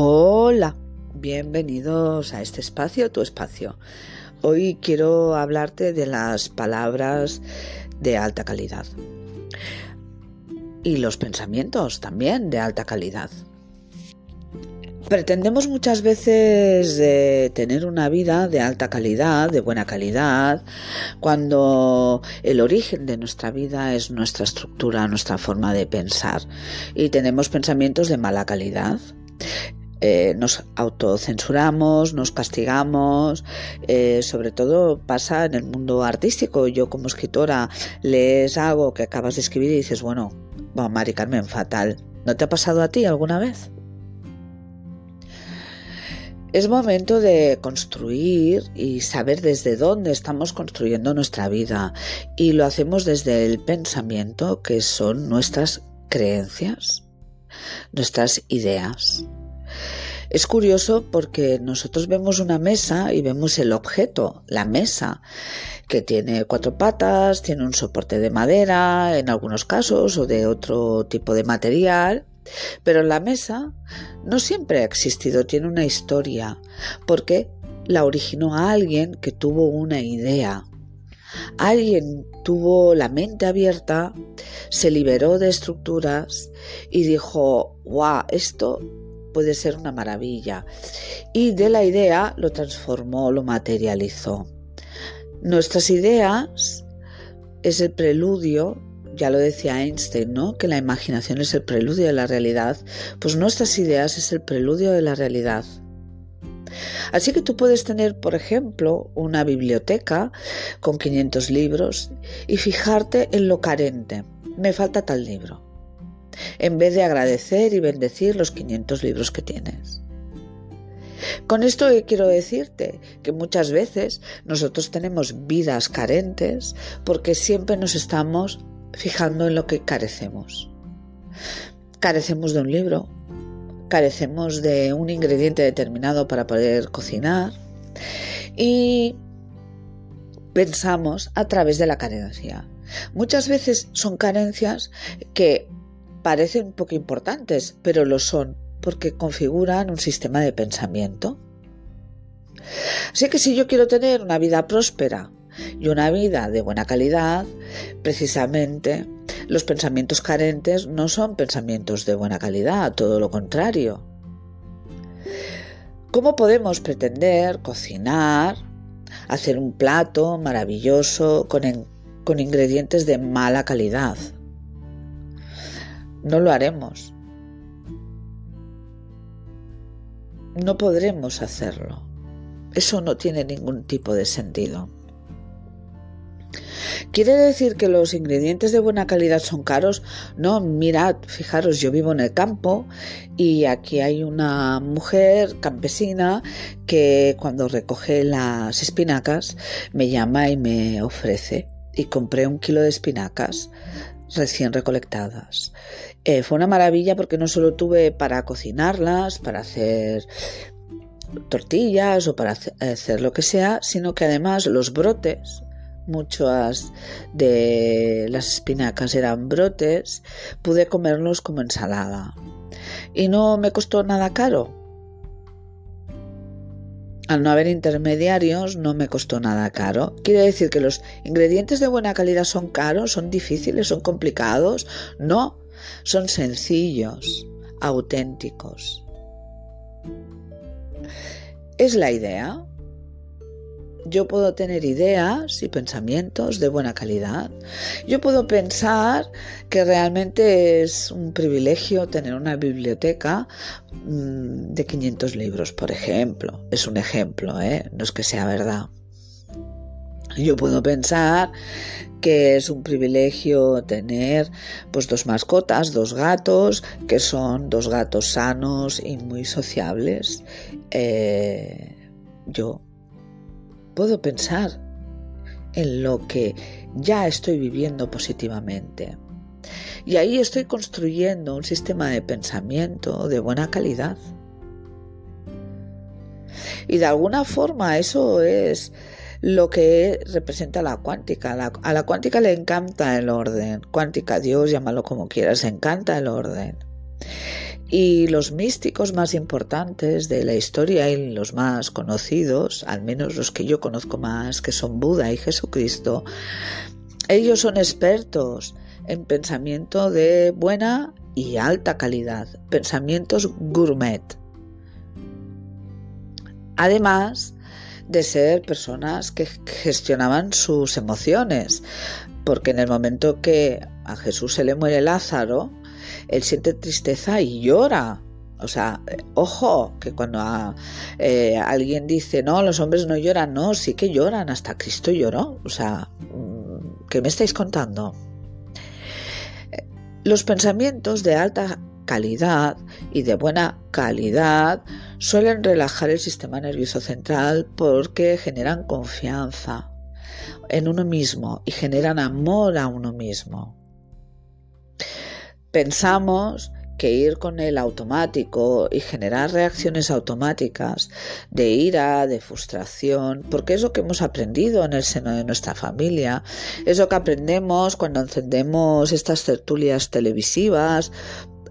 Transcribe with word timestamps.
Hola, 0.00 0.76
bienvenidos 1.12 2.32
a 2.32 2.40
este 2.40 2.60
espacio, 2.60 3.10
tu 3.10 3.20
espacio. 3.20 3.80
Hoy 4.42 4.78
quiero 4.80 5.34
hablarte 5.34 5.92
de 5.92 6.06
las 6.06 6.48
palabras 6.48 7.42
de 7.98 8.16
alta 8.16 8.44
calidad 8.44 8.86
y 10.84 10.98
los 10.98 11.16
pensamientos 11.16 11.98
también 11.98 12.48
de 12.48 12.60
alta 12.60 12.84
calidad. 12.84 13.28
Pretendemos 15.08 15.66
muchas 15.66 16.02
veces 16.02 16.96
eh, 17.00 17.50
tener 17.52 17.84
una 17.84 18.08
vida 18.08 18.46
de 18.46 18.60
alta 18.60 18.88
calidad, 18.88 19.50
de 19.50 19.62
buena 19.62 19.84
calidad, 19.84 20.62
cuando 21.18 22.22
el 22.44 22.60
origen 22.60 23.04
de 23.04 23.16
nuestra 23.16 23.50
vida 23.50 23.92
es 23.96 24.12
nuestra 24.12 24.44
estructura, 24.44 25.08
nuestra 25.08 25.38
forma 25.38 25.74
de 25.74 25.86
pensar 25.86 26.42
y 26.94 27.08
tenemos 27.08 27.48
pensamientos 27.48 28.06
de 28.06 28.16
mala 28.16 28.46
calidad. 28.46 29.00
Eh, 30.00 30.34
nos 30.36 30.64
autocensuramos, 30.76 32.14
nos 32.14 32.32
castigamos, 32.32 33.44
eh, 33.86 34.22
sobre 34.22 34.52
todo 34.52 34.98
pasa 34.98 35.44
en 35.44 35.54
el 35.54 35.64
mundo 35.64 36.02
artístico. 36.02 36.68
Yo 36.68 36.88
como 36.88 37.06
escritora 37.06 37.68
lees 38.02 38.58
algo 38.58 38.94
que 38.94 39.04
acabas 39.04 39.34
de 39.36 39.40
escribir 39.40 39.70
y 39.70 39.76
dices, 39.76 40.02
bueno, 40.02 40.30
va, 40.78 40.88
Mari 40.88 41.12
Carmen, 41.12 41.44
fatal. 41.44 41.96
¿No 42.24 42.36
te 42.36 42.44
ha 42.44 42.48
pasado 42.48 42.82
a 42.82 42.88
ti 42.88 43.04
alguna 43.04 43.38
vez? 43.38 43.70
Es 46.52 46.68
momento 46.68 47.20
de 47.20 47.58
construir 47.60 48.62
y 48.74 49.02
saber 49.02 49.42
desde 49.42 49.76
dónde 49.76 50.12
estamos 50.12 50.54
construyendo 50.54 51.12
nuestra 51.12 51.50
vida 51.50 51.92
y 52.38 52.52
lo 52.52 52.64
hacemos 52.64 53.04
desde 53.04 53.44
el 53.44 53.62
pensamiento 53.62 54.62
que 54.62 54.80
son 54.80 55.28
nuestras 55.28 55.82
creencias, 56.08 57.04
nuestras 57.92 58.42
ideas. 58.48 59.26
Es 60.30 60.46
curioso 60.46 61.06
porque 61.10 61.58
nosotros 61.58 62.06
vemos 62.06 62.38
una 62.38 62.58
mesa 62.58 63.12
y 63.14 63.22
vemos 63.22 63.58
el 63.58 63.72
objeto, 63.72 64.42
la 64.46 64.64
mesa, 64.64 65.22
que 65.88 66.02
tiene 66.02 66.44
cuatro 66.44 66.76
patas, 66.76 67.42
tiene 67.42 67.64
un 67.64 67.72
soporte 67.72 68.18
de 68.18 68.30
madera 68.30 69.18
en 69.18 69.30
algunos 69.30 69.64
casos 69.64 70.18
o 70.18 70.26
de 70.26 70.46
otro 70.46 71.06
tipo 71.06 71.34
de 71.34 71.44
material 71.44 72.26
pero 72.82 73.02
la 73.02 73.20
mesa 73.20 73.72
no 74.24 74.38
siempre 74.38 74.80
ha 74.80 74.84
existido, 74.84 75.46
tiene 75.46 75.68
una 75.68 75.84
historia, 75.84 76.58
porque 77.06 77.50
la 77.86 78.04
originó 78.04 78.54
a 78.54 78.70
alguien 78.70 79.14
que 79.14 79.32
tuvo 79.32 79.68
una 79.68 80.00
idea. 80.00 80.64
Alguien 81.58 82.26
tuvo 82.42 82.94
la 82.94 83.08
mente 83.08 83.46
abierta, 83.46 84.14
se 84.70 84.90
liberó 84.90 85.38
de 85.38 85.48
estructuras 85.48 86.50
y 86.90 87.04
dijo, 87.04 87.78
wow, 87.84 88.22
esto 88.28 88.80
puede 89.38 89.54
ser 89.54 89.76
una 89.76 89.92
maravilla. 89.92 90.66
Y 91.32 91.52
de 91.52 91.68
la 91.68 91.84
idea 91.84 92.34
lo 92.36 92.50
transformó, 92.50 93.30
lo 93.30 93.44
materializó. 93.44 94.48
Nuestras 95.42 95.90
ideas 95.90 96.84
es 97.62 97.80
el 97.80 97.92
preludio 97.92 98.82
ya 99.14 99.30
lo 99.30 99.38
decía 99.38 99.80
Einstein, 99.80 100.32
¿no? 100.32 100.56
Que 100.58 100.66
la 100.66 100.76
imaginación 100.76 101.40
es 101.40 101.54
el 101.54 101.62
preludio 101.62 102.06
de 102.06 102.12
la 102.12 102.26
realidad, 102.26 102.76
pues 103.20 103.36
nuestras 103.36 103.78
ideas 103.78 104.18
es 104.18 104.32
el 104.32 104.40
preludio 104.40 104.90
de 104.90 105.02
la 105.02 105.14
realidad. 105.14 105.64
Así 107.12 107.32
que 107.32 107.42
tú 107.42 107.56
puedes 107.56 107.84
tener, 107.84 108.18
por 108.18 108.34
ejemplo, 108.34 109.12
una 109.14 109.44
biblioteca 109.44 110.32
con 110.80 110.98
500 110.98 111.50
libros 111.50 112.10
y 112.48 112.56
fijarte 112.56 113.28
en 113.30 113.46
lo 113.46 113.60
carente. 113.60 114.24
Me 114.56 114.72
falta 114.72 115.02
tal 115.02 115.24
libro. 115.24 115.67
En 116.58 116.78
vez 116.78 116.94
de 116.94 117.02
agradecer 117.02 117.72
y 117.74 117.80
bendecir 117.80 118.36
los 118.36 118.50
500 118.50 119.02
libros 119.02 119.30
que 119.30 119.42
tienes. 119.42 120.00
Con 121.46 121.62
esto 121.62 121.88
quiero 122.06 122.28
decirte 122.28 123.00
que 123.22 123.32
muchas 123.32 123.70
veces 123.70 124.20
nosotros 124.44 124.90
tenemos 124.90 125.46
vidas 125.46 125.88
carentes 125.88 126.74
porque 127.04 127.34
siempre 127.34 127.76
nos 127.76 127.94
estamos 127.94 128.60
fijando 128.92 129.48
en 129.48 129.54
lo 129.54 129.66
que 129.66 129.80
carecemos. 129.80 130.70
Carecemos 132.00 132.52
de 132.52 132.60
un 132.60 132.70
libro, 132.70 133.08
carecemos 133.88 134.62
de 134.62 134.92
un 134.92 135.10
ingrediente 135.10 135.62
determinado 135.62 136.28
para 136.28 136.46
poder 136.46 136.90
cocinar 136.90 137.52
y 138.56 139.16
pensamos 140.52 141.30
a 141.34 141.46
través 141.46 141.78
de 141.78 141.86
la 141.86 141.98
carencia. 141.98 142.66
Muchas 143.12 143.48
veces 143.48 143.88
son 143.92 144.16
carencias 144.16 144.90
que 145.34 145.68
parecen 146.28 146.72
poco 146.72 146.94
importantes, 146.94 147.74
pero 147.80 148.04
lo 148.04 148.18
son 148.18 148.54
porque 148.82 149.14
configuran 149.14 149.88
un 149.88 149.96
sistema 149.96 150.40
de 150.40 150.52
pensamiento. 150.52 151.38
Así 153.14 153.30
que 153.30 153.38
si 153.38 153.56
yo 153.56 153.66
quiero 153.66 153.86
tener 153.86 154.20
una 154.20 154.36
vida 154.36 154.66
próspera, 154.66 155.30
y 155.80 155.88
una 155.88 156.10
vida 156.10 156.50
de 156.50 156.60
buena 156.60 156.84
calidad, 156.84 157.46
precisamente 158.02 159.06
los 159.46 159.64
pensamientos 159.64 160.20
carentes 160.20 160.86
no 160.86 161.08
son 161.08 161.34
pensamientos 161.34 162.04
de 162.04 162.14
buena 162.14 162.38
calidad, 162.38 162.92
todo 162.92 163.20
lo 163.20 163.30
contrario. 163.30 164.02
¿Cómo 166.10 166.36
podemos 166.36 166.80
pretender 166.80 167.62
cocinar, 167.62 168.56
hacer 169.28 169.58
un 169.58 169.72
plato 169.72 170.36
maravilloso 170.36 171.48
con, 171.48 171.62
con 172.24 172.38
ingredientes 172.38 173.06
de 173.06 173.16
mala 173.16 173.64
calidad? 173.64 174.18
No 176.22 176.40
lo 176.40 176.50
haremos. 176.50 177.14
No 180.64 180.76
podremos 180.76 181.42
hacerlo. 181.42 182.02
Eso 182.74 183.00
no 183.00 183.16
tiene 183.16 183.44
ningún 183.44 183.84
tipo 183.84 184.14
de 184.14 184.24
sentido. 184.24 184.88
¿Quiere 187.12 187.32
decir 187.32 187.76
que 187.76 187.88
los 187.88 188.12
ingredientes 188.12 188.72
de 188.72 188.80
buena 188.80 189.06
calidad 189.06 189.38
son 189.38 189.62
caros? 189.62 190.02
No, 190.36 190.60
mirad, 190.60 191.16
fijaros, 191.26 191.80
yo 191.80 191.90
vivo 191.90 192.12
en 192.12 192.20
el 192.20 192.32
campo 192.32 192.86
y 193.36 193.64
aquí 193.64 194.00
hay 194.00 194.22
una 194.22 194.80
mujer 194.80 195.56
campesina 195.60 196.42
que 196.86 197.36
cuando 197.38 197.68
recoge 197.68 198.24
las 198.24 198.82
espinacas 198.82 199.56
me 199.92 200.08
llama 200.08 200.50
y 200.50 200.56
me 200.56 201.02
ofrece. 201.02 201.68
Y 201.94 202.04
compré 202.04 202.46
un 202.46 202.58
kilo 202.58 202.80
de 202.82 202.90
espinacas 202.90 203.70
recién 204.34 204.72
recolectadas. 204.72 205.72
Eh, 206.24 206.42
fue 206.42 206.56
una 206.56 206.66
maravilla 206.66 207.16
porque 207.16 207.38
no 207.38 207.48
solo 207.48 207.74
tuve 207.74 208.12
para 208.12 208.44
cocinarlas, 208.44 209.38
para 209.38 209.60
hacer 209.60 210.26
tortillas 211.48 212.26
o 212.28 212.36
para 212.36 212.52
hacer 212.80 213.20
lo 213.20 213.32
que 213.32 213.42
sea, 213.42 213.80
sino 213.82 214.14
que 214.14 214.24
además 214.24 214.66
los 214.66 214.92
brotes 214.92 215.62
muchas 216.08 216.92
de 217.34 218.26
las 218.30 218.48
espinacas 218.48 219.14
eran 219.14 219.48
brotes, 219.48 220.22
pude 220.62 220.86
comerlos 220.86 221.40
como 221.40 221.60
ensalada. 221.60 222.34
Y 223.14 223.28
no 223.28 223.58
me 223.58 223.70
costó 223.70 224.02
nada 224.02 224.32
caro. 224.32 224.77
Al 227.28 227.42
no 227.42 227.50
haber 227.50 227.66
intermediarios 227.66 228.76
no 228.76 228.94
me 228.94 229.08
costó 229.08 229.38
nada 229.38 229.70
caro. 229.70 230.16
Quiere 230.24 230.40
decir 230.40 230.70
que 230.70 230.80
los 230.80 231.02
ingredientes 231.24 231.78
de 231.78 231.86
buena 231.86 232.14
calidad 232.14 232.44
son 232.44 232.68
caros, 232.68 233.12
son 233.12 233.30
difíciles, 233.30 233.88
son 233.88 234.00
complicados. 234.00 234.86
No, 235.18 235.58
son 236.04 236.28
sencillos, 236.28 237.46
auténticos. 237.82 239.04
Es 241.76 241.94
la 241.94 242.10
idea. 242.10 242.64
Yo 244.06 244.26
puedo 244.26 244.54
tener 244.54 244.84
ideas 244.84 245.62
y 245.62 245.68
pensamientos 245.68 246.60
de 246.60 246.68
buena 246.68 246.94
calidad. 246.94 247.50
Yo 248.06 248.20
puedo 248.20 248.46
pensar 248.46 249.30
que 249.68 249.84
realmente 249.84 250.82
es 250.82 251.10
un 251.10 251.32
privilegio 251.32 252.08
tener 252.08 252.34
una 252.34 252.56
biblioteca 252.56 253.48
mm, 253.92 254.74
de 254.74 254.86
500 254.86 255.36
libros, 255.36 255.72
por 255.72 255.90
ejemplo. 255.90 256.60
Es 256.70 256.86
un 256.86 256.96
ejemplo, 256.96 257.60
¿eh? 257.60 257.88
no 257.92 258.04
es 258.04 258.12
que 258.12 258.22
sea 258.22 258.46
verdad. 258.46 258.86
Yo 260.36 260.56
puedo 260.56 260.82
pensar 260.82 261.50
que 262.20 262.56
es 262.56 262.70
un 262.70 262.82
privilegio 262.82 263.82
tener 263.84 264.50
pues 264.90 265.08
dos 265.08 265.26
mascotas, 265.26 265.92
dos 265.92 266.14
gatos, 266.14 266.82
que 267.06 267.18
son 267.18 267.70
dos 267.70 267.88
gatos 267.88 268.26
sanos 268.32 269.00
y 269.04 269.16
muy 269.16 269.44
sociables. 269.44 270.44
Eh, 270.90 271.96
yo 272.46 272.80
puedo 273.98 274.22
pensar 274.22 274.78
en 275.72 276.04
lo 276.04 276.28
que 276.28 276.54
ya 276.94 277.26
estoy 277.26 277.58
viviendo 277.58 278.08
positivamente. 278.08 279.18
Y 280.04 280.18
ahí 280.18 280.38
estoy 280.38 280.66
construyendo 280.66 281.56
un 281.56 281.64
sistema 281.64 282.08
de 282.08 282.22
pensamiento 282.22 283.26
de 283.26 283.40
buena 283.40 283.72
calidad. 283.72 284.16
Y 286.86 286.98
de 286.98 287.06
alguna 287.06 287.42
forma 287.42 287.98
eso 287.98 288.40
es 288.40 288.92
lo 289.40 289.68
que 289.68 290.20
representa 290.32 290.80
la 290.80 290.98
cuántica. 290.98 291.72
a 291.82 291.92
la 291.92 292.02
cuántica 292.04 292.40
le 292.40 292.52
encanta 292.52 293.18
el 293.18 293.28
orden. 293.28 293.82
Cuántica, 293.90 294.38
Dios, 294.38 294.70
llámalo 294.70 295.02
como 295.02 295.26
quieras, 295.26 295.64
encanta 295.64 296.16
el 296.18 296.28
orden. 296.28 296.78
Y 297.90 298.26
los 298.26 298.52
místicos 298.52 299.14
más 299.14 299.32
importantes 299.32 300.28
de 300.28 300.44
la 300.44 300.54
historia 300.54 301.08
y 301.08 301.32
los 301.32 301.54
más 301.54 301.90
conocidos, 301.90 302.84
al 302.86 303.02
menos 303.02 303.36
los 303.36 303.50
que 303.50 303.64
yo 303.64 303.80
conozco 303.80 304.18
más, 304.18 304.60
que 304.60 304.72
son 304.72 305.00
Buda 305.00 305.32
y 305.32 305.38
Jesucristo, 305.38 306.24
ellos 307.28 307.60
son 307.60 307.78
expertos 307.78 308.74
en 309.06 309.24
pensamiento 309.24 310.10
de 310.10 310.50
buena 310.50 311.14
y 311.34 311.56
alta 311.56 311.96
calidad, 311.96 312.48
pensamientos 312.68 313.50
gourmet. 313.58 314.22
Además 316.76 317.54
de 318.08 318.22
ser 318.22 318.62
personas 318.62 319.30
que 319.32 319.46
gestionaban 319.66 320.52
sus 320.52 320.96
emociones, 320.96 321.82
porque 322.44 322.70
en 322.70 322.78
el 322.78 322.88
momento 322.88 323.40
que 323.40 323.86
a 324.04 324.16
Jesús 324.16 324.54
se 324.54 324.64
le 324.64 324.74
muere 324.74 325.00
Lázaro, 325.00 325.70
él 326.28 326.42
siente 326.42 326.74
tristeza 326.74 327.40
y 327.40 327.60
llora. 327.60 328.22
O 328.60 328.66
sea, 328.66 329.00
ojo, 329.34 329.92
que 330.00 330.12
cuando 330.12 330.74
eh, 331.18 331.56
alguien 331.56 332.06
dice, 332.08 332.42
no, 332.42 332.62
los 332.62 332.80
hombres 332.80 333.06
no 333.06 333.16
lloran, 333.16 333.54
no, 333.54 333.74
sí 333.74 333.94
que 333.94 334.10
lloran, 334.10 334.50
hasta 334.50 334.76
Cristo 334.76 335.12
lloró. 335.12 335.60
O 335.64 335.68
sea, 335.68 336.10
mm, 336.20 337.06
¿qué 337.08 337.22
me 337.22 337.28
estáis 337.28 337.54
contando? 337.54 338.14
Los 340.24 340.42
pensamientos 340.42 341.22
de 341.22 341.36
alta 341.36 341.78
calidad 342.04 342.76
y 343.12 343.22
de 343.22 343.34
buena 343.36 343.78
calidad 343.90 344.82
suelen 345.18 345.62
relajar 345.62 346.10
el 346.10 346.18
sistema 346.18 346.58
nervioso 346.58 347.00
central 347.00 347.66
porque 347.76 348.38
generan 348.38 348.84
confianza 348.84 349.90
en 350.70 350.88
uno 350.88 351.04
mismo 351.04 351.62
y 351.66 351.70
generan 351.70 352.18
amor 352.18 352.78
a 352.78 352.86
uno 352.86 353.12
mismo. 353.12 353.77
Pensamos 355.78 356.72
que 356.98 357.12
ir 357.12 357.38
con 357.38 357.60
el 357.60 357.78
automático 357.78 358.88
y 358.90 358.98
generar 358.98 359.52
reacciones 359.52 360.10
automáticas 360.10 361.08
de 361.52 361.68
ira, 361.68 362.26
de 362.26 362.40
frustración, 362.40 363.46
porque 363.48 363.74
es 363.74 363.82
lo 363.82 363.92
que 363.92 364.00
hemos 364.00 364.20
aprendido 364.20 364.84
en 364.84 364.92
el 364.92 365.04
seno 365.04 365.30
de 365.36 365.44
nuestra 365.44 365.76
familia, 365.76 366.42
es 366.84 366.98
lo 366.98 367.08
que 367.08 367.14
aprendemos 367.14 367.94
cuando 367.94 368.18
encendemos 368.18 369.12
estas 369.12 369.44
tertulias 369.44 370.10
televisivas 370.10 371.12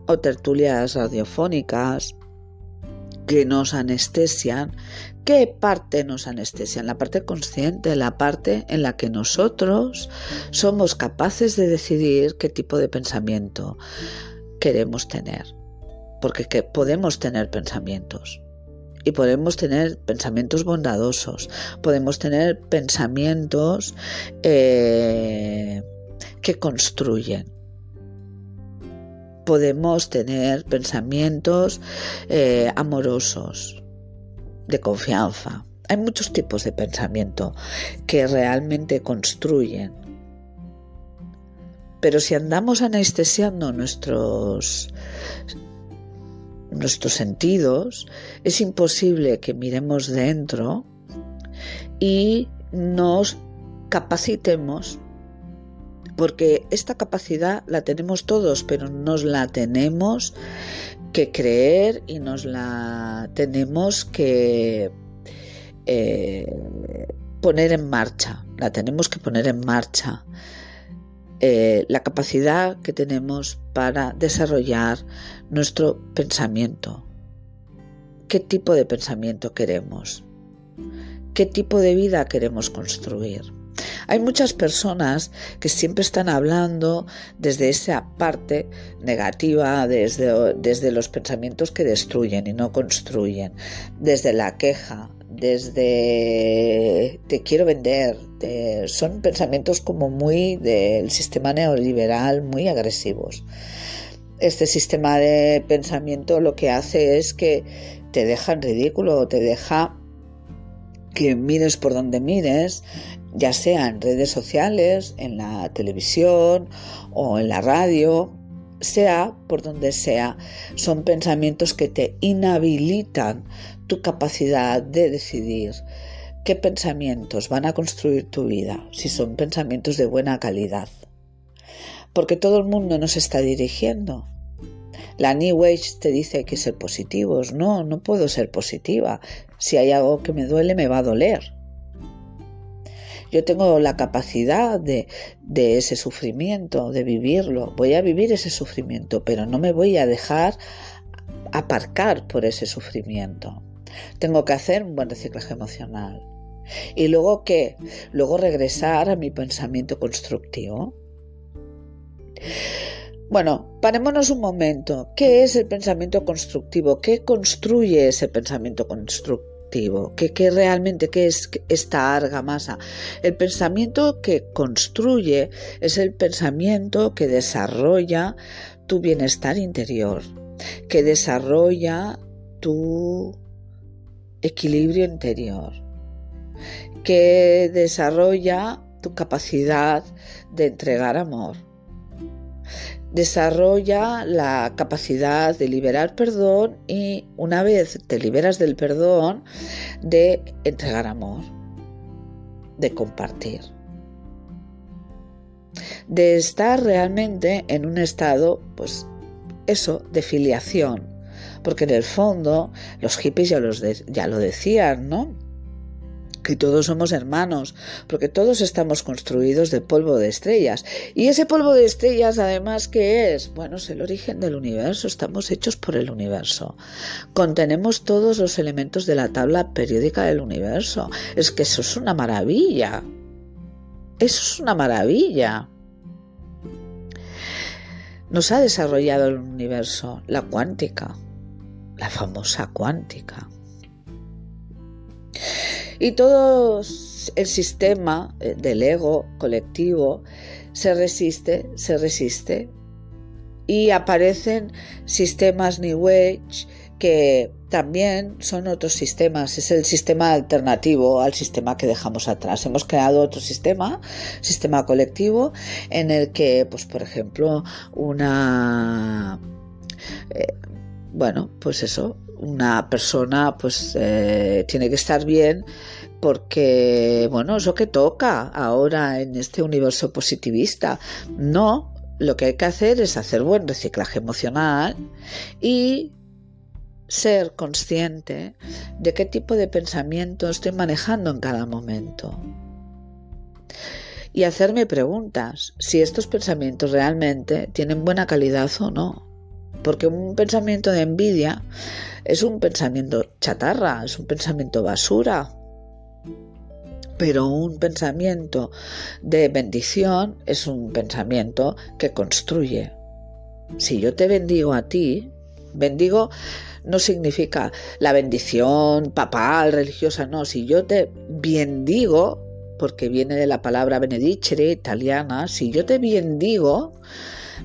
o 0.06 0.20
tertulias 0.20 0.96
radiofónicas 0.96 2.16
que 3.28 3.44
nos 3.44 3.74
anestesian. 3.74 4.72
¿Qué 5.28 5.54
parte 5.60 6.06
nos 6.06 6.26
anestesian? 6.26 6.86
La 6.86 6.98
parte 6.98 7.26
consciente, 7.26 7.98
la 7.98 8.18
parte 8.18 8.66
en 8.70 8.82
la 8.82 8.96
que 8.96 9.10
nosotros 9.10 10.10
somos 10.52 10.96
capaces 10.96 11.58
de 11.58 11.68
decidir 11.68 12.38
qué 12.38 12.48
tipo 12.48 12.78
de 12.78 12.88
pensamiento 12.88 13.78
queremos 14.62 15.10
tener. 15.10 15.44
Porque 16.22 16.64
podemos 16.64 17.20
tener 17.20 17.50
pensamientos. 17.50 18.42
Y 19.04 19.12
podemos 19.12 19.58
tener 19.58 19.98
pensamientos 19.98 20.64
bondadosos. 20.64 21.50
Podemos 21.84 22.20
tener 22.20 22.62
pensamientos 22.62 23.96
eh, 24.44 25.84
que 26.42 26.56
construyen. 26.58 27.52
Podemos 29.46 30.10
tener 30.10 30.64
pensamientos 30.64 31.82
eh, 32.30 32.72
amorosos, 32.78 33.77
de 34.68 34.80
confianza. 34.80 35.66
Hay 35.90 35.98
muchos 35.98 36.34
tipos 36.34 36.64
de 36.64 36.72
pensamiento 36.72 37.56
que 38.06 38.28
realmente 38.28 39.02
construyen 39.02 39.94
pero 42.00 42.20
si 42.20 42.36
andamos 42.36 42.82
anestesiando 42.82 43.74
nuestros, 43.74 44.94
nuestros 46.70 47.14
sentidos, 47.14 48.08
es 48.44 48.62
imposible 48.62 49.40
que 49.40 49.54
miremos 49.54 50.08
dentro 50.08 50.86
y 52.00 52.50
nos 52.72 53.38
capacitemos 53.90 55.00
porque 56.16 56.66
esta 56.72 56.96
capacidad 56.96 57.64
la 57.68 57.82
tenemos 57.82 58.26
todos, 58.26 58.64
pero 58.64 58.90
nos 58.90 59.24
la 59.24 59.48
tenemos 59.48 60.34
que 61.14 61.32
creer 61.32 62.04
y 62.08 62.20
nos 62.20 62.46
la 62.46 63.30
tenemos 63.34 64.06
que 64.06 64.92
eh, 65.86 66.46
poner 67.42 67.72
en 67.72 67.90
marcha, 67.90 68.46
la 68.58 68.72
tenemos 68.72 69.10
que 69.10 69.20
poner 69.20 69.48
en 69.48 69.60
marcha. 69.62 70.26
Eh, 71.40 71.86
la 71.88 72.02
capacidad 72.02 72.80
que 72.82 72.94
tenemos 72.94 73.60
para 73.74 74.14
desarrollar 74.14 74.98
nuestro 75.52 76.00
pensamiento. 76.16 77.06
¿Qué 78.28 78.40
tipo 78.40 78.74
de 78.74 78.86
pensamiento 78.86 79.54
queremos? 79.54 80.24
¿Qué 81.36 81.46
tipo 81.46 81.80
de 81.80 81.94
vida 81.94 82.26
queremos 82.26 82.72
construir? 82.72 83.57
Hay 84.08 84.20
muchas 84.20 84.54
personas 84.54 85.32
que 85.60 85.70
siempre 85.70 86.02
están 86.02 86.30
hablando 86.30 87.06
desde 87.38 87.70
esa 87.70 88.08
parte 88.18 88.68
negativa, 89.02 89.88
desde, 89.88 90.54
desde 90.54 90.92
los 90.92 91.10
pensamientos 91.10 91.72
que 91.72 91.84
destruyen 91.84 92.48
y 92.48 92.54
no 92.54 92.72
construyen, 92.72 93.54
desde 94.00 94.32
la 94.32 94.58
queja, 94.58 95.10
desde 95.30 97.20
te 97.28 97.44
quiero 97.44 97.66
vender, 97.66 98.18
son 98.88 99.22
pensamientos 99.22 99.82
como 99.82 100.10
muy 100.10 100.56
del 100.56 101.12
sistema 101.12 101.54
neoliberal, 101.54 102.42
muy 102.42 102.68
agresivos. 102.68 103.44
Este 104.40 104.68
sistema 104.68 105.18
de 105.18 105.64
pensamiento 105.68 106.40
lo 106.40 106.56
que 106.56 106.70
hace 106.70 107.18
es 107.18 107.34
que 107.34 107.64
te 108.12 108.26
deja 108.26 108.54
en 108.54 108.62
ridículo, 108.62 109.28
te 109.28 109.40
deja 109.40 109.98
que 111.14 111.36
mires 111.36 111.78
por 111.78 111.94
donde 111.94 112.20
mires, 112.20 112.84
ya 113.38 113.54
sea 113.54 113.88
en 113.88 114.02
redes 114.02 114.32
sociales, 114.32 115.14
en 115.18 115.38
la 115.38 115.70
televisión 115.70 116.70
o 117.12 117.40
en 117.40 117.50
la 117.50 117.62
radio, 117.62 118.34
sea 118.82 119.36
por 119.48 119.62
donde 119.62 119.92
sea, 119.92 120.38
son 120.76 121.04
pensamientos 121.04 121.74
que 121.74 121.88
te 121.88 122.16
inhabilitan 122.20 123.46
tu 123.88 124.02
capacidad 124.02 124.82
de 124.82 125.10
decidir 125.10 125.74
qué 126.46 126.56
pensamientos 126.56 127.50
van 127.50 127.66
a 127.66 127.74
construir 127.74 128.30
tu 128.30 128.46
vida, 128.46 128.88
si 128.92 129.10
son 129.10 129.36
pensamientos 129.36 129.98
de 129.98 130.06
buena 130.06 130.40
calidad. 130.40 130.90
Porque 132.14 132.36
todo 132.36 132.58
el 132.58 132.64
mundo 132.66 132.98
nos 132.98 133.18
está 133.18 133.40
dirigiendo. 133.40 134.28
La 135.18 135.34
New 135.34 135.64
Age 135.64 135.98
te 136.00 136.12
dice 136.12 136.46
que 136.46 136.58
ser 136.58 136.76
positivos. 136.76 137.54
No, 137.54 137.84
no 137.84 138.02
puedo 138.02 138.28
ser 138.28 138.50
positiva. 138.50 139.20
Si 139.58 139.78
hay 139.78 139.92
algo 139.92 140.24
que 140.24 140.34
me 140.34 140.46
duele, 140.46 140.74
me 140.74 140.88
va 140.88 141.00
a 141.00 141.04
doler. 141.04 141.57
Yo 143.32 143.44
tengo 143.44 143.80
la 143.80 143.98
capacidad 143.98 144.80
de, 144.80 145.08
ese 145.56 145.96
sufrimiento, 145.96 146.92
de 146.92 147.04
vivirlo. 147.04 147.74
Voy 147.76 147.94
a 147.94 148.02
vivir 148.02 148.32
ese 148.32 148.50
sufrimiento, 148.50 149.24
pero 149.24 149.46
no 149.46 149.60
me 149.60 149.72
voy 149.72 149.98
a 149.98 150.06
dejar 150.06 150.58
aparcar 151.52 152.28
por 152.28 152.46
ese 152.46 152.66
sufrimiento. 152.66 153.62
Tengo 154.20 154.46
que 154.46 154.54
hacer 154.54 154.84
un 154.84 154.96
buen 154.96 155.10
reciclaje 155.10 155.54
emocional. 155.54 156.22
¿Y 156.96 157.08
luego 157.08 157.44
qué? 157.44 157.78
Luego 158.12 158.38
regresar 158.38 159.10
a 159.10 159.16
mi 159.16 159.32
pensamiento 159.32 160.00
constructivo. 160.00 160.94
Bueno, 163.30 163.78
parémonos 163.82 164.30
un 164.30 164.40
momento. 164.40 165.10
¿Qué 165.16 165.44
es 165.44 165.56
el 165.56 165.68
pensamiento 165.68 166.24
constructivo? 166.24 167.00
¿Qué 167.00 167.24
construye 167.24 168.08
ese 168.08 168.30
pensamiento 168.30 168.88
constructivo? 168.88 169.57
¿Qué, 169.70 170.34
qué 170.34 170.50
realmente 170.50 171.10
es 171.14 171.50
esta 171.68 172.16
argamasa? 172.16 172.78
El 173.22 173.36
pensamiento 173.36 174.22
que 174.22 174.46
construye 174.54 175.50
es 175.82 175.98
el 175.98 176.14
pensamiento 176.14 177.14
que 177.14 177.28
desarrolla 177.28 178.36
tu 178.88 179.02
bienestar 179.02 179.58
interior, 179.58 180.22
que 180.88 181.04
desarrolla 181.04 182.18
tu 182.62 183.38
equilibrio 184.42 185.06
interior, 185.06 185.74
que 187.04 187.70
desarrolla 187.74 188.82
tu 189.02 189.14
capacidad 189.14 190.04
de 190.54 190.68
entregar 190.68 191.18
amor. 191.18 191.58
Desarrolla 193.12 194.26
la 194.26 194.74
capacidad 194.76 195.58
de 195.58 195.68
liberar 195.70 196.16
perdón 196.16 196.78
y 196.88 197.26
una 197.38 197.64
vez 197.64 198.00
te 198.06 198.20
liberas 198.20 198.60
del 198.60 198.76
perdón, 198.76 199.44
de 200.02 200.42
entregar 200.66 201.08
amor, 201.08 201.44
de 202.78 202.94
compartir, 202.94 203.62
de 206.08 206.36
estar 206.36 206.84
realmente 206.84 207.64
en 207.70 207.86
un 207.86 207.98
estado, 207.98 208.62
pues 208.76 209.08
eso, 209.68 210.04
de 210.12 210.22
filiación, 210.22 211.08
porque 211.64 211.86
en 211.86 211.92
el 211.92 212.04
fondo 212.04 212.72
los 213.00 213.18
hippies 213.18 213.50
ya, 213.50 214.28
lo 214.28 214.38
decían, 214.38 215.10
¿no? 215.10 215.47
Que 216.48 216.56
todos 216.56 216.86
somos 216.86 217.12
hermanos, 217.12 217.76
porque 218.08 218.30
todos 218.30 218.62
estamos 218.62 219.04
construidos 219.04 219.70
de 219.70 219.82
polvo 219.82 220.16
de 220.16 220.30
estrellas. 220.30 220.86
Y 221.14 221.28
ese 221.28 221.46
polvo 221.46 221.74
de 221.74 221.84
estrellas, 221.84 222.40
además, 222.40 222.88
¿qué 222.88 223.36
es? 223.36 223.54
Bueno, 223.54 223.76
es 223.76 223.90
el 223.90 224.02
origen 224.02 224.40
del 224.40 224.56
universo, 224.56 225.08
estamos 225.08 225.52
hechos 225.52 225.76
por 225.76 225.98
el 225.98 226.10
universo. 226.10 226.78
Contenemos 227.34 228.06
todos 228.06 228.38
los 228.38 228.60
elementos 228.60 229.06
de 229.06 229.16
la 229.16 229.34
tabla 229.34 229.74
periódica 229.74 230.24
del 230.24 230.40
universo. 230.40 231.10
Es 231.36 231.52
que 231.52 231.64
eso 231.64 231.82
es 231.82 231.98
una 231.98 232.14
maravilla. 232.14 233.04
Eso 234.18 234.42
es 234.42 234.60
una 234.62 234.74
maravilla. 234.74 235.68
Nos 238.30 238.54
ha 238.54 238.62
desarrollado 238.62 239.28
el 239.28 239.36
universo, 239.36 240.22
la 240.28 240.44
cuántica, 240.44 241.14
la 241.98 242.10
famosa 242.10 242.70
cuántica. 242.72 243.50
Y 246.00 246.12
todo 246.12 246.82
el 247.36 247.48
sistema 247.48 248.36
eh, 248.40 248.56
del 248.58 248.84
ego 248.84 249.26
colectivo 249.38 250.24
se 250.74 250.94
resiste, 250.94 251.70
se 251.76 251.98
resiste. 251.98 252.70
Y 253.66 253.90
aparecen 253.90 254.72
sistemas 255.06 255.80
New 255.80 256.08
Age 256.08 256.68
que 257.00 257.52
también 257.70 258.38
son 258.40 258.68
otros 258.68 258.94
sistemas, 258.94 259.58
es 259.58 259.72
el 259.72 259.86
sistema 259.86 260.32
alternativo 260.34 261.22
al 261.22 261.34
sistema 261.34 261.78
que 261.78 261.86
dejamos 261.86 262.28
atrás. 262.28 262.66
Hemos 262.66 262.86
creado 262.86 263.22
otro 263.22 263.42
sistema, 263.42 264.02
sistema 264.42 264.86
colectivo, 264.86 265.54
en 265.90 266.12
el 266.12 266.32
que, 266.32 266.66
pues, 266.70 266.86
por 266.86 267.02
ejemplo, 267.02 267.64
una, 267.94 269.40
eh, 270.30 270.54
bueno, 271.14 271.50
pues 271.60 271.84
eso, 271.84 272.18
una 272.40 272.90
persona 272.90 273.58
pues 273.58 273.96
eh, 274.00 274.66
tiene 274.68 274.90
que 274.90 274.96
estar 274.96 275.26
bien 275.26 275.66
porque, 276.20 277.28
bueno, 277.32 277.58
es 277.58 277.66
lo 277.66 277.76
que 277.76 277.88
toca 277.88 278.48
ahora 278.48 279.22
en 279.22 279.36
este 279.36 279.62
universo 279.62 280.12
positivista. 280.12 281.00
No, 281.30 281.94
lo 282.20 282.36
que 282.36 282.46
hay 282.46 282.54
que 282.56 282.66
hacer 282.66 283.00
es 283.00 283.18
hacer 283.18 283.44
buen 283.44 283.68
reciclaje 283.68 284.20
emocional 284.20 284.96
y 285.62 286.14
ser 287.08 287.54
consciente 287.56 288.56
de 289.00 289.14
qué 289.14 289.26
tipo 289.26 289.56
de 289.56 289.68
pensamiento 289.68 290.50
estoy 290.50 290.72
manejando 290.72 291.32
en 291.32 291.40
cada 291.40 291.66
momento. 291.66 292.40
Y 294.34 294.44
hacerme 294.44 294.86
preguntas 294.86 295.74
si 295.80 296.02
estos 296.02 296.28
pensamientos 296.28 296.92
realmente 296.92 297.70
tienen 297.74 298.04
buena 298.06 298.28
calidad 298.28 298.70
o 298.80 298.92
no. 298.92 299.27
Porque 299.84 300.08
un 300.08 300.36
pensamiento 300.36 300.92
de 300.92 301.02
envidia 301.02 301.64
es 302.26 302.44
un 302.44 302.60
pensamiento 302.60 303.26
chatarra, 303.40 304.04
es 304.04 304.20
un 304.20 304.26
pensamiento 304.26 304.84
basura. 304.84 305.50
Pero 307.18 307.48
un 307.48 307.80
pensamiento 307.80 308.72
de 309.22 309.50
bendición 309.50 310.36
es 310.46 310.68
un 310.68 310.92
pensamiento 310.92 311.76
que 311.98 312.12
construye. 312.12 312.92
Si 313.78 314.00
yo 314.00 314.14
te 314.14 314.28
bendigo 314.28 314.74
a 314.74 314.88
ti, 314.88 315.32
bendigo 315.74 316.30
no 316.88 317.00
significa 317.00 317.72
la 318.00 318.14
bendición 318.14 319.12
papal, 319.12 319.74
religiosa, 319.74 320.26
no. 320.26 320.46
Si 320.46 320.66
yo 320.66 320.86
te 320.86 321.12
bendigo, 321.30 322.40
porque 322.80 323.10
viene 323.10 323.36
de 323.36 323.48
la 323.48 323.62
palabra 323.62 324.00
benedicere 324.00 324.72
italiana, 324.72 325.48
si 325.48 325.70
yo 325.70 325.86
te 325.86 325.98
bendigo, 325.98 326.94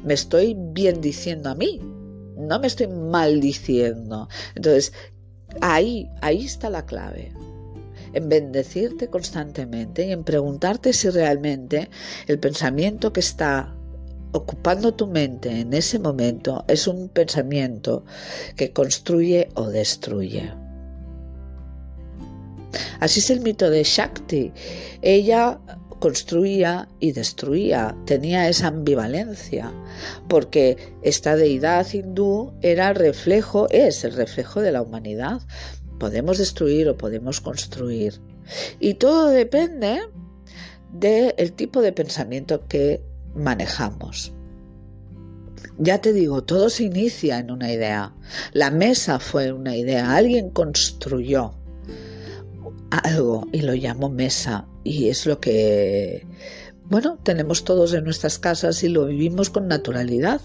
me 0.03 0.15
estoy 0.15 0.57
bendiciendo 0.59 1.51
a 1.51 1.55
mí, 1.55 1.81
no 2.43 2.59
me 2.59 2.67
estoy 2.67 2.89
maldiciendo. 2.89 4.29
Entonces, 4.55 4.93
ahí, 5.61 6.11
ahí 6.21 6.45
está 6.45 6.71
la 6.71 6.85
clave. 6.85 7.33
En 8.13 8.29
bendecirte 8.29 9.09
constantemente 9.09 10.07
y 10.07 10.13
en 10.13 10.25
preguntarte 10.25 10.93
si 10.93 11.09
realmente 11.09 11.89
el 12.27 12.39
pensamiento 12.39 13.13
que 13.13 13.21
está 13.21 13.75
ocupando 14.33 14.95
tu 14.95 15.07
mente 15.07 15.61
en 15.61 15.73
ese 15.73 15.99
momento 15.99 16.65
es 16.69 16.87
un 16.87 17.09
pensamiento 17.09 18.05
que 18.57 18.73
construye 18.73 19.49
o 19.55 19.69
destruye. 19.69 20.53
Así 23.01 23.21
es 23.21 23.31
el 23.31 23.41
mito 23.41 23.69
de 23.69 23.83
Shakti. 23.83 24.53
Ella 25.03 25.61
construía 26.03 26.89
y 26.99 27.13
destruía, 27.13 27.97
tenía 28.07 28.49
esa 28.49 28.67
ambivalencia, 28.67 29.73
porque 30.29 30.77
esta 31.01 31.37
deidad 31.37 31.87
hindú 31.93 32.53
era 32.61 32.89
el 32.89 32.97
reflejo, 32.97 33.69
es 33.71 34.03
el 34.03 34.15
reflejo 34.15 34.61
de 34.61 34.73
la 34.73 34.83
humanidad. 34.83 35.43
Podemos 36.01 36.39
destruir 36.39 36.89
o 36.89 36.97
podemos 36.97 37.41
construir. 37.41 38.21
Y 38.81 38.95
todo 38.95 39.29
depende 39.29 40.01
del 40.93 41.53
tipo 41.53 41.81
de 41.81 41.93
pensamiento 41.93 42.67
que 42.67 43.01
manejamos. 43.37 44.33
Ya 45.79 46.01
te 46.01 46.13
digo, 46.13 46.43
todo 46.43 46.69
se 46.69 46.83
inicia 46.83 47.39
en 47.39 47.53
una 47.53 47.73
idea. 47.73 48.13
La 48.53 48.73
mesa 48.73 49.21
fue 49.21 49.53
una 49.53 49.77
idea, 49.77 50.17
alguien 50.17 50.51
construyó 50.51 51.55
algo 52.91 53.47
y 53.53 53.61
lo 53.61 53.75
llamó 53.77 54.11
mesa 54.11 54.67
y 54.85 55.09
es 55.09 55.27
lo 55.27 55.41
que, 55.41 56.27
bueno, 56.85 57.19
tenemos 57.23 57.65
todos 57.65 57.93
en 57.95 58.05
nuestras 58.05 58.39
casas 58.39 58.83
y 58.83 58.89
lo 58.89 59.07
vivimos 59.07 59.51
con 59.51 59.69
naturalidad, 59.69 60.41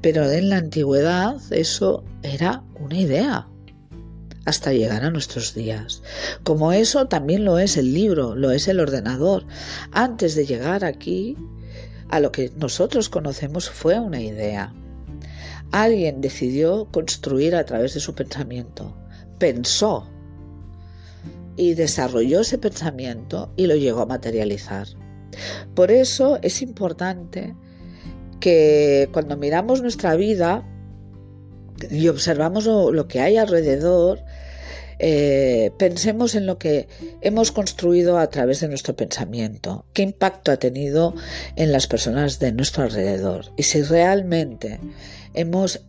pero 0.00 0.30
en 0.30 0.50
la 0.50 0.58
antigüedad 0.58 1.36
eso 1.50 2.04
era 2.22 2.62
una 2.78 2.98
idea 2.98 3.48
hasta 4.44 4.72
llegar 4.72 5.04
a 5.04 5.10
nuestros 5.10 5.54
días. 5.54 6.02
Como 6.44 6.72
eso 6.72 7.06
también 7.06 7.44
lo 7.44 7.58
es 7.58 7.76
el 7.76 7.92
libro, 7.92 8.34
lo 8.34 8.52
es 8.52 8.68
el 8.68 8.80
ordenador. 8.80 9.44
Antes 9.92 10.34
de 10.34 10.46
llegar 10.46 10.84
aquí 10.84 11.36
a 12.08 12.20
lo 12.20 12.32
que 12.32 12.52
nosotros 12.56 13.08
conocemos 13.08 13.68
fue 13.68 13.98
una 13.98 14.20
idea. 14.20 14.72
Alguien 15.72 16.20
decidió 16.20 16.86
construir 16.92 17.56
a 17.56 17.64
través 17.64 17.94
de 17.94 18.00
su 18.00 18.14
pensamiento, 18.14 18.96
pensó 19.38 20.08
y 21.56 21.74
desarrolló 21.74 22.40
ese 22.40 22.58
pensamiento 22.58 23.52
y 23.56 23.66
lo 23.66 23.76
llegó 23.76 24.02
a 24.02 24.06
materializar. 24.06 24.86
Por 25.74 25.90
eso 25.90 26.38
es 26.42 26.62
importante 26.62 27.54
que 28.40 29.08
cuando 29.12 29.36
miramos 29.36 29.82
nuestra 29.82 30.14
vida 30.16 30.64
y 31.90 32.08
observamos 32.08 32.66
lo, 32.66 33.08
que 33.08 33.20
hay 33.20 33.36
alrededor, 33.36 34.22
eh, 34.98 35.72
pensemos 35.78 36.34
en 36.34 36.46
lo 36.46 36.58
que 36.58 36.88
hemos 37.20 37.52
construido 37.52 38.18
a 38.18 38.28
través 38.28 38.60
de 38.60 38.68
nuestro 38.68 38.96
pensamiento, 38.96 39.84
qué 39.92 40.02
impacto 40.02 40.52
ha 40.52 40.56
tenido 40.56 41.14
en 41.56 41.72
las 41.72 41.86
personas 41.86 42.38
de 42.38 42.52
nuestro 42.52 42.84
alrededor 42.84 43.46
y 43.56 43.64
si 43.64 43.82
realmente 43.82 44.80
hemos 45.34 45.82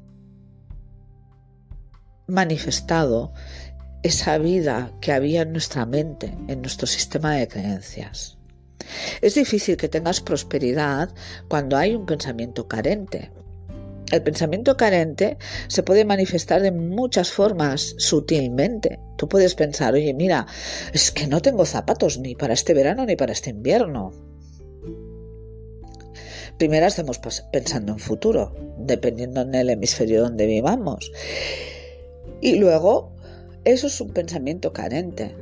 manifestado 2.27 3.31
esa 4.07 4.37
vida 4.37 4.91
que 5.01 5.11
había 5.11 5.41
en 5.41 5.51
nuestra 5.51 5.85
mente, 5.85 6.33
en 6.47 6.61
nuestro 6.61 6.87
sistema 6.87 7.35
de 7.35 7.47
creencias. 7.47 8.37
Es 9.21 9.35
difícil 9.35 9.75
que 9.75 9.89
tengas 9.89 10.21
prosperidad 10.21 11.13
cuando 11.49 11.77
hay 11.77 11.93
un 11.93 12.05
pensamiento 12.05 12.67
carente. 12.67 13.31
El 14.11 14.23
pensamiento 14.23 14.77
carente 14.77 15.37
se 15.67 15.83
puede 15.83 16.05
manifestar 16.05 16.61
de 16.61 16.71
muchas 16.71 17.31
formas 17.31 17.95
sutilmente. 17.97 18.99
Tú 19.17 19.27
puedes 19.27 19.55
pensar, 19.55 19.93
oye, 19.93 20.13
mira, 20.13 20.47
es 20.93 21.11
que 21.11 21.27
no 21.27 21.41
tengo 21.41 21.65
zapatos 21.65 22.17
ni 22.17 22.33
para 22.33 22.53
este 22.53 22.73
verano 22.73 23.05
ni 23.05 23.17
para 23.17 23.33
este 23.33 23.49
invierno. 23.49 24.13
Primero 26.57 26.85
estamos 26.85 27.19
pensando 27.51 27.91
en 27.91 27.99
futuro, 27.99 28.55
dependiendo 28.79 29.41
en 29.41 29.53
el 29.53 29.69
hemisferio 29.69 30.23
donde 30.23 30.45
vivamos. 30.45 31.11
Y 32.39 32.55
luego 32.55 33.16
eso 33.67 33.87
es 33.87 33.99
un 33.99 34.09
pensamiento 34.09 34.71
carente. 34.71 35.35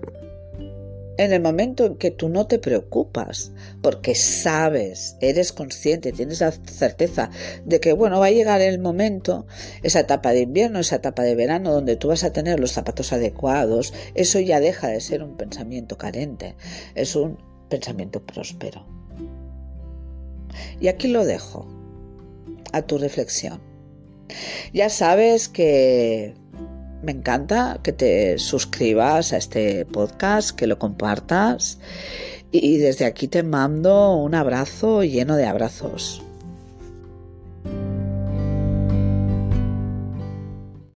En 1.17 1.31
el 1.31 1.41
momento 1.41 1.85
en 1.85 1.95
que 1.95 2.11
tú 2.11 2.27
no 2.27 2.47
te 2.47 2.59
preocupas, 2.59 3.53
porque 3.81 4.15
sabes, 4.15 5.15
eres 5.21 5.53
consciente, 5.53 6.11
tienes 6.11 6.41
la 6.41 6.51
certeza 6.51 7.29
de 7.63 7.79
que, 7.79 7.93
bueno, 7.93 8.19
va 8.19 8.25
a 8.25 8.31
llegar 8.31 8.61
el 8.61 8.79
momento, 8.79 9.45
esa 9.81 10.01
etapa 10.01 10.31
de 10.31 10.41
invierno, 10.41 10.79
esa 10.79 10.97
etapa 10.97 11.23
de 11.23 11.35
verano, 11.35 11.71
donde 11.71 11.95
tú 11.95 12.07
vas 12.09 12.23
a 12.23 12.33
tener 12.33 12.59
los 12.59 12.71
zapatos 12.71 13.13
adecuados, 13.13 13.93
eso 14.15 14.39
ya 14.39 14.59
deja 14.59 14.87
de 14.87 14.99
ser 14.99 15.23
un 15.23 15.37
pensamiento 15.37 15.97
carente, 15.97 16.55
es 16.95 17.15
un 17.15 17.37
pensamiento 17.69 18.25
próspero. 18.25 18.85
Y 20.81 20.87
aquí 20.87 21.07
lo 21.07 21.23
dejo, 21.23 21.67
a 22.73 22.81
tu 22.81 22.97
reflexión. 22.97 23.61
Ya 24.73 24.89
sabes 24.89 25.47
que 25.47 26.33
me 27.05 27.11
encanta 27.11 27.79
que 27.83 27.93
te 27.93 28.39
suscribas 28.39 29.31
a 29.31 29.37
este 29.37 29.85
podcast, 29.85 30.51
que 30.51 30.67
lo 30.67 30.79
compartas 30.79 31.77
y 32.51 32.77
desde 32.77 33.05
aquí 33.05 33.27
te 33.27 33.43
mando 33.43 34.15
un 34.15 34.33
abrazo 34.33 35.03
lleno 35.03 35.35
de 35.35 35.45
abrazos. 35.45 36.24